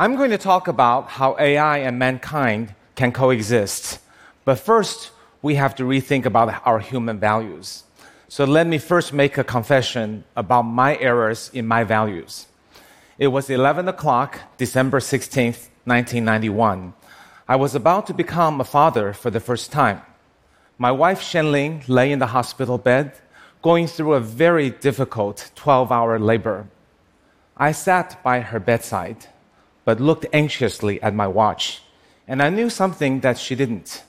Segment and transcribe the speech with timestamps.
[0.00, 3.98] I'm going to talk about how AI and mankind can coexist.
[4.46, 5.10] But first,
[5.42, 7.84] we have to rethink about our human values.
[8.26, 12.46] So let me first make a confession about my errors in my values.
[13.18, 16.94] It was 11 o'clock, December 16th, 1991.
[17.46, 20.00] I was about to become a father for the first time.
[20.78, 23.12] My wife Shenling lay in the hospital bed,
[23.60, 26.68] going through a very difficult 12 hour labor.
[27.58, 29.26] I sat by her bedside,
[29.84, 31.82] but looked anxiously at my watch,
[32.28, 34.04] and I knew something that she didn't.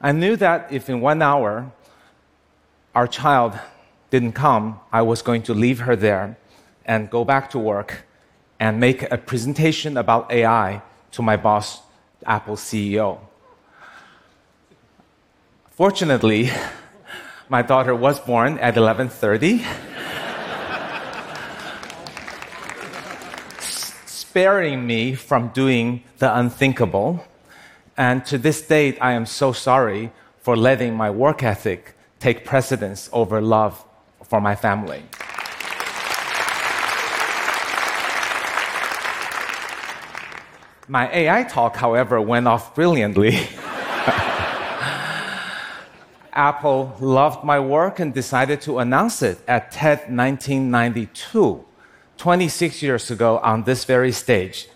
[0.00, 1.72] I knew that if in one hour
[2.94, 3.58] our child
[4.10, 6.36] didn't come, I was going to leave her there
[6.84, 8.04] and go back to work
[8.58, 10.82] and make a presentation about AI
[11.12, 11.80] to my boss,
[12.26, 13.18] Apple CEO.
[15.70, 16.50] Fortunately,
[17.48, 19.89] my daughter was born at 11:30.
[24.30, 27.24] Sparing me from doing the unthinkable.
[27.96, 33.10] And to this date, I am so sorry for letting my work ethic take precedence
[33.12, 33.84] over love
[34.22, 35.02] for my family.
[40.86, 43.32] My AI talk, however, went off brilliantly.
[46.32, 51.64] Apple loved my work and decided to announce it at TED 1992,
[52.20, 54.68] 26 years ago on this very stage.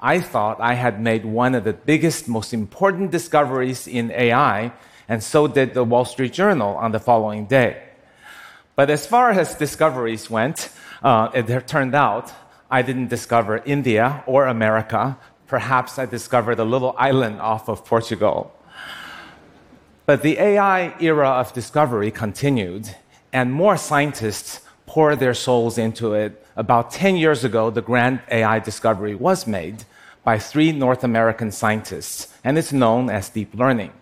[0.00, 4.72] I thought I had made one of the biggest, most important discoveries in AI,
[5.06, 7.82] and so did the Wall Street Journal on the following day.
[8.76, 10.70] But as far as discoveries went,
[11.02, 12.32] uh, it turned out
[12.70, 15.18] I didn't discover India or America.
[15.46, 18.54] Perhaps I discovered a little island off of Portugal.
[20.06, 22.96] But the AI era of discovery continued,
[23.34, 26.45] and more scientists poured their souls into it.
[26.56, 29.84] About 10 years ago, the grand AI discovery was made
[30.24, 33.92] by three North American scientists, and it's known as deep learning.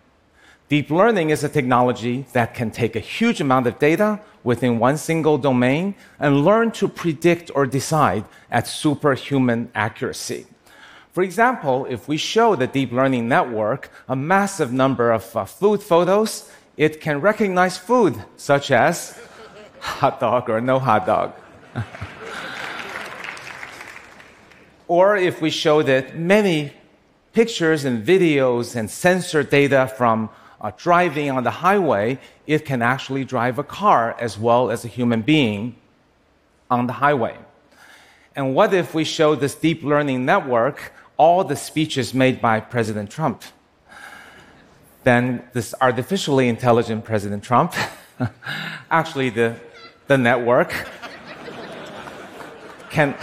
[0.69, 4.97] Deep learning is a technology that can take a huge amount of data within one
[4.97, 10.47] single domain and learn to predict or decide at superhuman accuracy.
[11.13, 15.83] For example, if we show the deep learning network a massive number of uh, food
[15.83, 19.19] photos, it can recognize food such as
[19.81, 21.33] hot dog or no hot dog.
[24.95, 26.73] or if we show that many
[27.33, 32.17] pictures and videos and sensor data from uh, driving on the highway,
[32.47, 35.75] it can actually drive a car as well as a human being
[36.71, 37.37] on the highway.
[38.37, 43.11] And what if we show this deep learning network all the speeches made by President
[43.11, 43.43] Trump?
[45.03, 47.75] Then this artificially intelligent President Trump,
[48.93, 49.57] actually the
[50.07, 50.73] the network
[52.91, 53.17] can.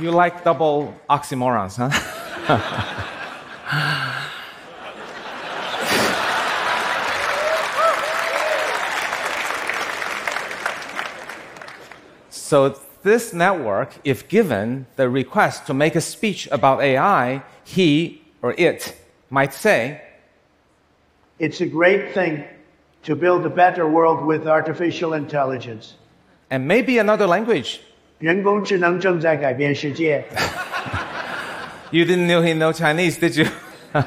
[0.00, 1.90] You like double oxymorons, huh?
[12.30, 18.54] so, this network, if given the request to make a speech about AI, he or
[18.58, 18.96] it
[19.30, 20.02] might say,
[21.38, 22.44] it's a great thing
[23.04, 25.94] to build a better world with artificial intelligence.
[26.50, 27.80] And maybe another language.
[28.19, 30.23] 人工智能正在改变世界。
[31.91, 33.47] you didn't know he know Chinese, did you?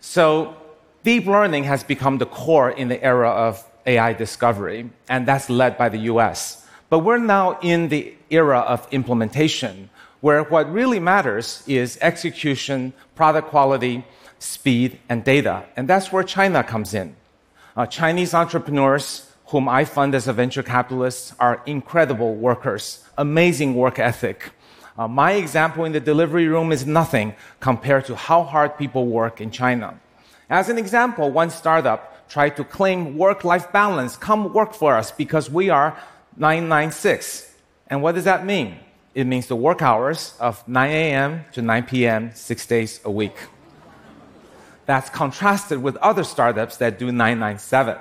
[0.00, 0.54] so,
[1.02, 5.76] deep learning has become the core in the era of AI discovery, and that's led
[5.76, 6.64] by the US.
[6.88, 9.90] But we're now in the era of implementation,
[10.20, 14.04] where what really matters is execution, product quality,
[14.38, 15.64] speed, and data.
[15.76, 17.16] And that's where China comes in.
[17.76, 23.99] Uh, Chinese entrepreneurs, whom I fund as a venture capitalist, are incredible workers, amazing work
[23.99, 24.51] ethic.
[24.97, 29.41] Uh, my example in the delivery room is nothing compared to how hard people work
[29.41, 29.99] in China.
[30.49, 34.15] As an example, one startup tried to claim work life balance.
[34.17, 35.97] Come work for us because we are
[36.37, 37.53] 996.
[37.87, 38.79] And what does that mean?
[39.13, 41.45] It means the work hours of 9 a.m.
[41.53, 43.37] to 9 p.m., six days a week.
[44.85, 47.97] That's contrasted with other startups that do 997.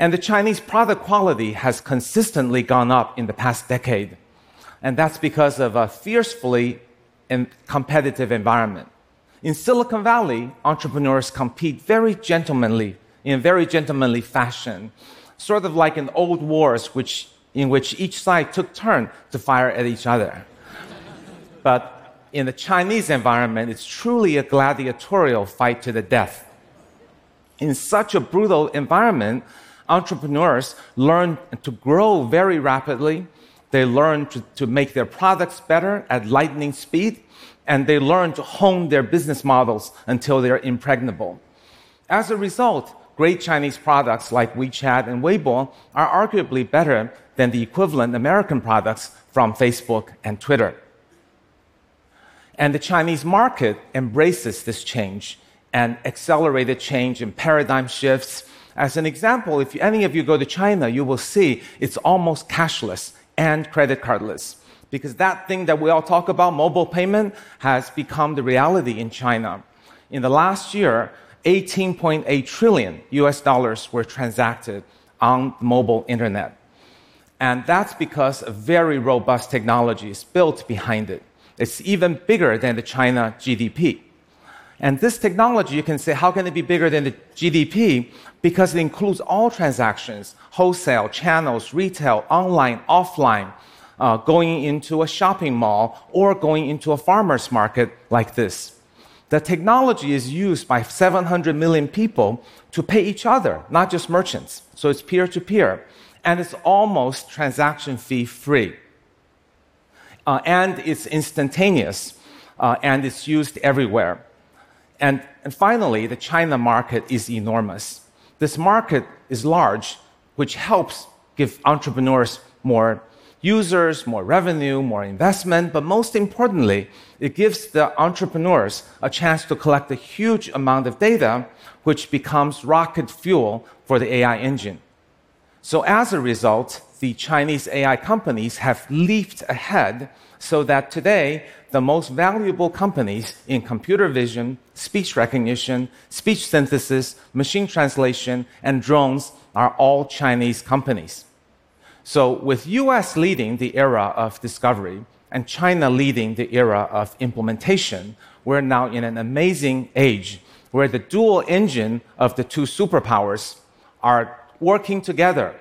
[0.00, 4.16] And the Chinese product quality has consistently gone up in the past decade.
[4.82, 6.80] And that's because of a fiercely
[7.66, 8.88] competitive environment.
[9.42, 14.90] In Silicon Valley, entrepreneurs compete very gentlemanly, in a very gentlemanly fashion,
[15.36, 19.70] sort of like in old wars which, in which each side took turn to fire
[19.70, 20.46] at each other.
[21.62, 26.46] But in the Chinese environment, it's truly a gladiatorial fight to the death.
[27.58, 29.44] In such a brutal environment,
[29.90, 33.26] entrepreneurs learn to grow very rapidly.
[33.70, 37.20] They learn to, to make their products better at lightning speed,
[37.66, 41.40] and they learn to hone their business models until they're impregnable.
[42.08, 47.62] As a result, great Chinese products like WeChat and Weibo are arguably better than the
[47.62, 50.74] equivalent American products from Facebook and Twitter.
[52.56, 55.38] And the Chinese market embraces this change
[55.72, 58.44] and accelerated change and paradigm shifts.
[58.80, 62.48] As an example, if any of you go to China, you will see it's almost
[62.48, 64.56] cashless and credit cardless.
[64.90, 69.10] Because that thing that we all talk about, mobile payment, has become the reality in
[69.10, 69.62] China.
[70.10, 71.12] In the last year,
[71.44, 74.82] 18.8 trillion US dollars were transacted
[75.20, 76.56] on mobile internet.
[77.38, 81.22] And that's because a very robust technology is built behind it.
[81.58, 84.00] It's even bigger than the China GDP.
[84.80, 88.10] And this technology, you can say, how can it be bigger than the GDP?
[88.40, 93.52] Because it includes all transactions, wholesale, channels, retail, online, offline,
[93.98, 98.78] uh, going into a shopping mall or going into a farmer's market like this.
[99.28, 102.42] The technology is used by 700 million people
[102.72, 104.62] to pay each other, not just merchants.
[104.74, 105.86] So it's peer to peer.
[106.24, 108.76] And it's almost transaction fee free.
[110.26, 112.14] Uh, and it's instantaneous.
[112.58, 114.24] Uh, and it's used everywhere.
[115.00, 118.02] And, and finally, the China market is enormous.
[118.38, 119.98] This market is large,
[120.36, 121.06] which helps
[121.36, 123.02] give entrepreneurs more
[123.40, 129.56] users, more revenue, more investment, but most importantly, it gives the entrepreneurs a chance to
[129.56, 131.46] collect a huge amount of data,
[131.82, 134.78] which becomes rocket fuel for the AI engine.
[135.62, 141.80] So as a result, the Chinese AI companies have leaped ahead so that today the
[141.80, 149.70] most valuable companies in computer vision, speech recognition, speech synthesis, machine translation, and drones are
[149.78, 151.24] all Chinese companies.
[152.02, 158.16] So with US leading the era of discovery and China leading the era of implementation,
[158.44, 160.40] we're now in an amazing age
[160.70, 163.58] where the dual engine of the two superpowers
[164.02, 165.54] are working together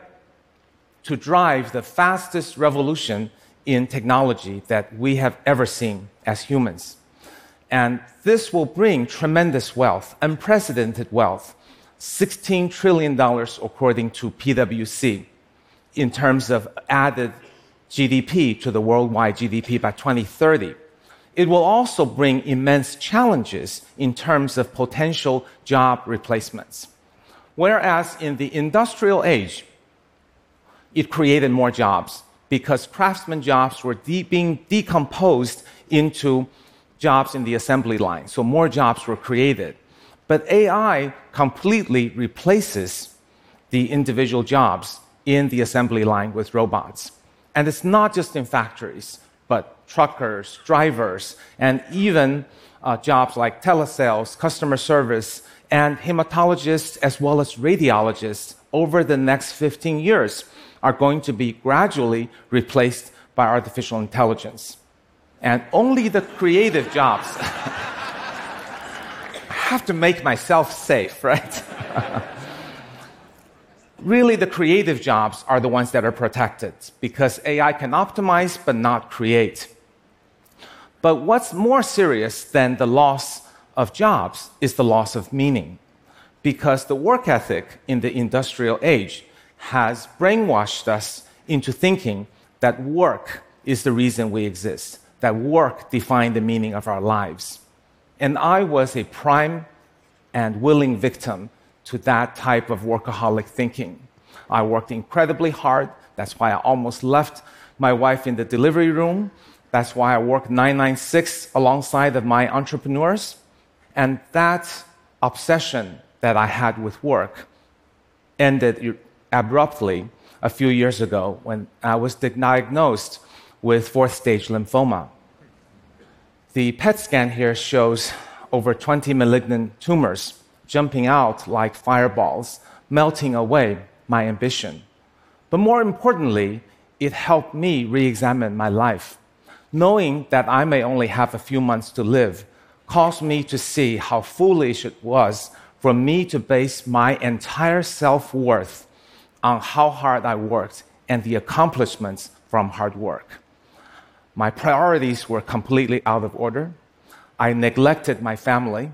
[1.03, 3.31] to drive the fastest revolution
[3.69, 6.97] in technology that we have ever seen as humans.
[7.69, 11.53] And this will bring tremendous wealth, unprecedented wealth,
[11.99, 15.25] $16 trillion according to PwC,
[15.93, 17.31] in terms of added
[17.91, 20.73] GDP to the worldwide GDP by 2030.
[21.35, 26.87] It will also bring immense challenges in terms of potential job replacements.
[27.55, 29.63] Whereas in the industrial age,
[30.95, 36.47] it created more jobs because craftsman jobs were de- being decomposed into
[36.97, 38.27] jobs in the assembly line.
[38.27, 39.75] So more jobs were created.
[40.27, 43.15] But AI completely replaces
[43.69, 47.11] the individual jobs in the assembly line with robots.
[47.55, 52.45] And it's not just in factories, but truckers, drivers, and even
[52.83, 59.53] uh, jobs like telesales, customer service, and hematologists, as well as radiologists over the next
[59.53, 60.45] 15 years
[60.81, 64.77] are going to be gradually replaced by artificial intelligence.
[65.41, 67.27] And only the creative jobs.
[67.37, 67.43] I
[69.49, 71.63] have to make myself safe, right?
[73.99, 78.75] really, the creative jobs are the ones that are protected because AI can optimize but
[78.75, 79.73] not create.
[81.01, 83.41] But what's more serious than the loss
[83.77, 85.79] of jobs is the loss of meaning
[86.41, 89.25] because the work ethic in the industrial age
[89.57, 92.27] has brainwashed us into thinking
[92.59, 97.59] that work is the reason we exist, that work defines the meaning of our lives.
[98.19, 99.65] And I was a prime
[100.33, 101.49] and willing victim
[101.85, 104.07] to that type of workaholic thinking.
[104.49, 105.89] I worked incredibly hard.
[106.15, 107.43] That's why I almost left
[107.77, 109.31] my wife in the delivery room.
[109.71, 113.37] That's why I worked 996 alongside of my entrepreneurs.
[113.95, 114.83] And that
[115.21, 117.47] obsession that I had with work
[118.37, 118.97] ended
[119.31, 120.09] abruptly
[120.41, 123.19] a few years ago when I was diagnosed
[123.61, 125.09] with fourth stage lymphoma.
[126.53, 128.11] The PET scan here shows
[128.51, 132.59] over 20 malignant tumors jumping out like fireballs,
[132.89, 134.83] melting away my ambition.
[135.49, 136.61] But more importantly,
[136.99, 139.17] it helped me re examine my life.
[139.71, 142.45] Knowing that I may only have a few months to live
[142.87, 148.33] caused me to see how foolish it was for me to base my entire self
[148.33, 148.87] worth
[149.43, 153.41] on how hard I worked and the accomplishments from hard work.
[154.35, 156.73] My priorities were completely out of order.
[157.39, 158.91] I neglected my family.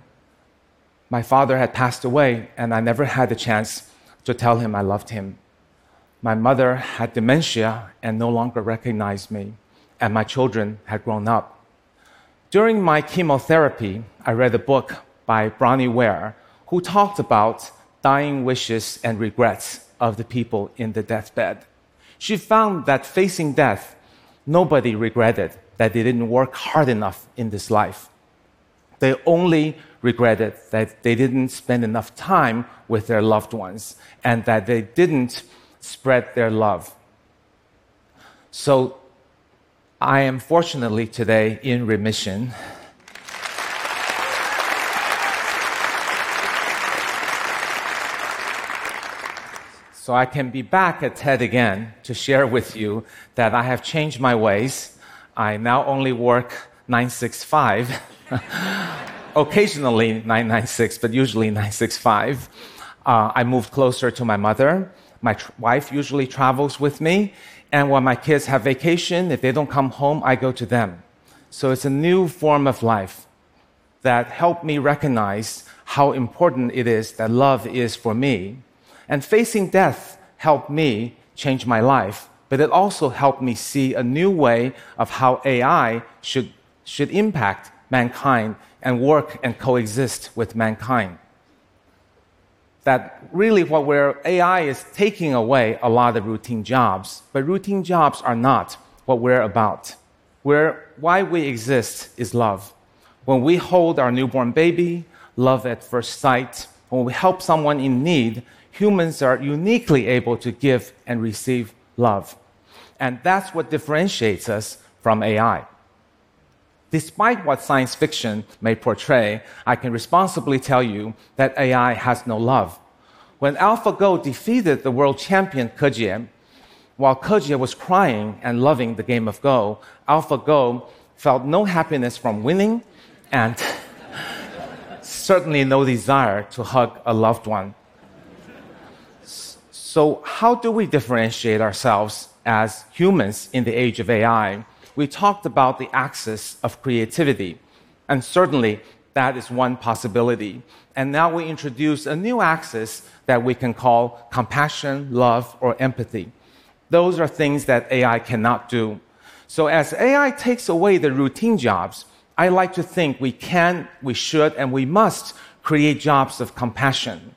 [1.09, 3.91] My father had passed away, and I never had the chance
[4.23, 5.37] to tell him I loved him.
[6.21, 9.53] My mother had dementia and no longer recognized me,
[9.99, 11.63] and my children had grown up.
[12.49, 16.35] During my chemotherapy, I read a book by Bronnie Ware
[16.67, 21.65] who talked about dying wishes and regrets of the people in the deathbed.
[22.17, 23.95] She found that facing death,
[24.45, 28.09] nobody regretted that they didn't work hard enough in this life.
[28.99, 34.67] They only regretted that they didn't spend enough time with their loved ones and that
[34.67, 35.43] they didn't
[35.79, 36.95] spread their love.
[38.51, 38.97] So
[39.99, 42.53] I am fortunately today in remission.
[50.05, 53.81] So I can be back at TED again to share with you that I have
[53.81, 54.95] changed my ways.
[55.35, 56.51] I now only work
[56.87, 57.99] 965.
[59.35, 62.49] Occasionally 996, but usually 965.
[63.03, 64.91] Uh, I moved closer to my mother.
[65.23, 67.33] My tr- wife usually travels with me.
[67.71, 71.01] And when my kids have vacation, if they don't come home, I go to them.
[71.49, 73.25] So it's a new form of life
[74.03, 78.59] that helped me recognize how important it is that love is for me.
[79.07, 84.03] And facing death helped me change my life, but it also helped me see a
[84.03, 86.51] new way of how AI should,
[86.83, 91.17] should impact mankind and work and coexist with mankind.
[92.83, 97.83] That really what where AI is taking away a lot of routine jobs, but routine
[97.83, 99.95] jobs are not what we're about.
[100.43, 102.73] Where why we exist is love.
[103.25, 106.67] When we hold our newborn baby, love at first sight.
[106.89, 108.43] When we help someone in need,
[108.77, 112.35] humans are uniquely able to give and receive love.
[112.99, 115.65] And that's what differentiates us from AI.
[116.91, 122.37] Despite what science fiction may portray, I can responsibly tell you that AI has no
[122.37, 122.77] love.
[123.39, 126.27] When AlphaGo defeated the world champion Ke Jie,
[126.97, 132.17] while Ke Jie was crying and loving the game of Go, AlphaGo felt no happiness
[132.17, 132.83] from winning
[133.31, 133.55] and
[135.01, 137.73] certainly no desire to hug a loved one.
[139.95, 144.65] So, how do we differentiate ourselves as humans in the age of AI?
[144.97, 147.59] we talked about the axis of creativity.
[148.09, 148.81] And certainly,
[149.13, 150.63] that is one possibility.
[150.97, 156.29] And now we introduce a new axis that we can call compassion, love, or empathy.
[156.89, 158.99] Those are things that AI cannot do.
[159.47, 162.03] So as AI takes away the routine jobs,
[162.37, 167.34] I like to think we can, we should, and we must create jobs of compassion.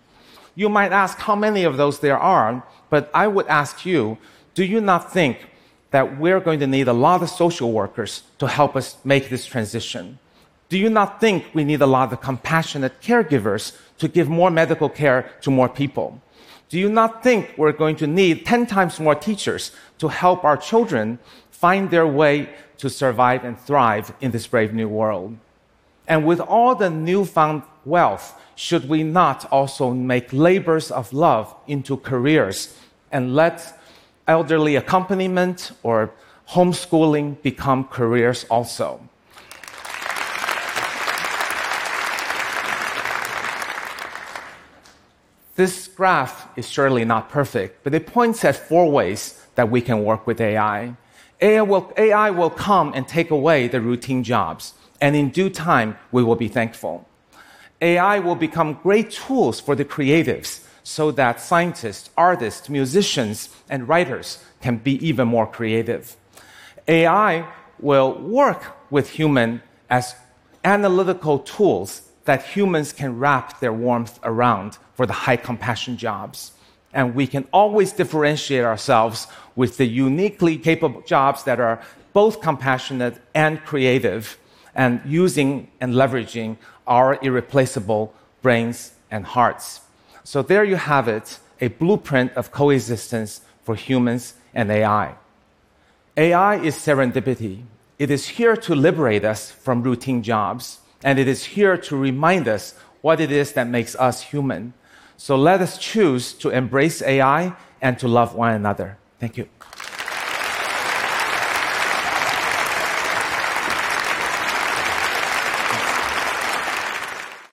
[0.58, 4.18] You might ask how many of those there are, but I would ask you,
[4.54, 5.36] do you not think
[5.90, 9.46] that we're going to need a lot of social workers to help us make this
[9.46, 10.18] transition.
[10.68, 14.88] Do you not think we need a lot of compassionate caregivers to give more medical
[14.88, 16.20] care to more people?
[16.68, 20.58] Do you not think we're going to need 10 times more teachers to help our
[20.58, 21.18] children
[21.50, 25.38] find their way to survive and thrive in this brave new world?
[26.06, 31.96] And with all the newfound wealth, should we not also make labors of love into
[31.96, 32.76] careers
[33.12, 33.78] and let
[34.26, 36.10] elderly accompaniment or
[36.50, 39.00] homeschooling become careers also.
[45.54, 50.02] This graph is surely not perfect, but it points at four ways that we can
[50.02, 50.96] work with AI.
[51.40, 55.96] AI will, AI will come and take away the routine jobs, and in due time,
[56.10, 57.07] we will be thankful.
[57.80, 64.42] AI will become great tools for the creatives so that scientists, artists, musicians, and writers
[64.60, 66.16] can be even more creative.
[66.88, 67.46] AI
[67.78, 70.14] will work with human as
[70.64, 76.52] analytical tools that humans can wrap their warmth around for the high compassion jobs.
[76.92, 81.80] And we can always differentiate ourselves with the uniquely capable jobs that are
[82.12, 84.38] both compassionate and creative,
[84.78, 86.56] and using and leveraging
[86.86, 89.80] our irreplaceable brains and hearts.
[90.22, 95.16] So there you have it, a blueprint of coexistence for humans and AI.
[96.16, 97.64] AI is serendipity.
[97.98, 102.46] It is here to liberate us from routine jobs, and it is here to remind
[102.46, 104.74] us what it is that makes us human.
[105.16, 108.98] So let us choose to embrace AI and to love one another.
[109.18, 109.48] Thank you.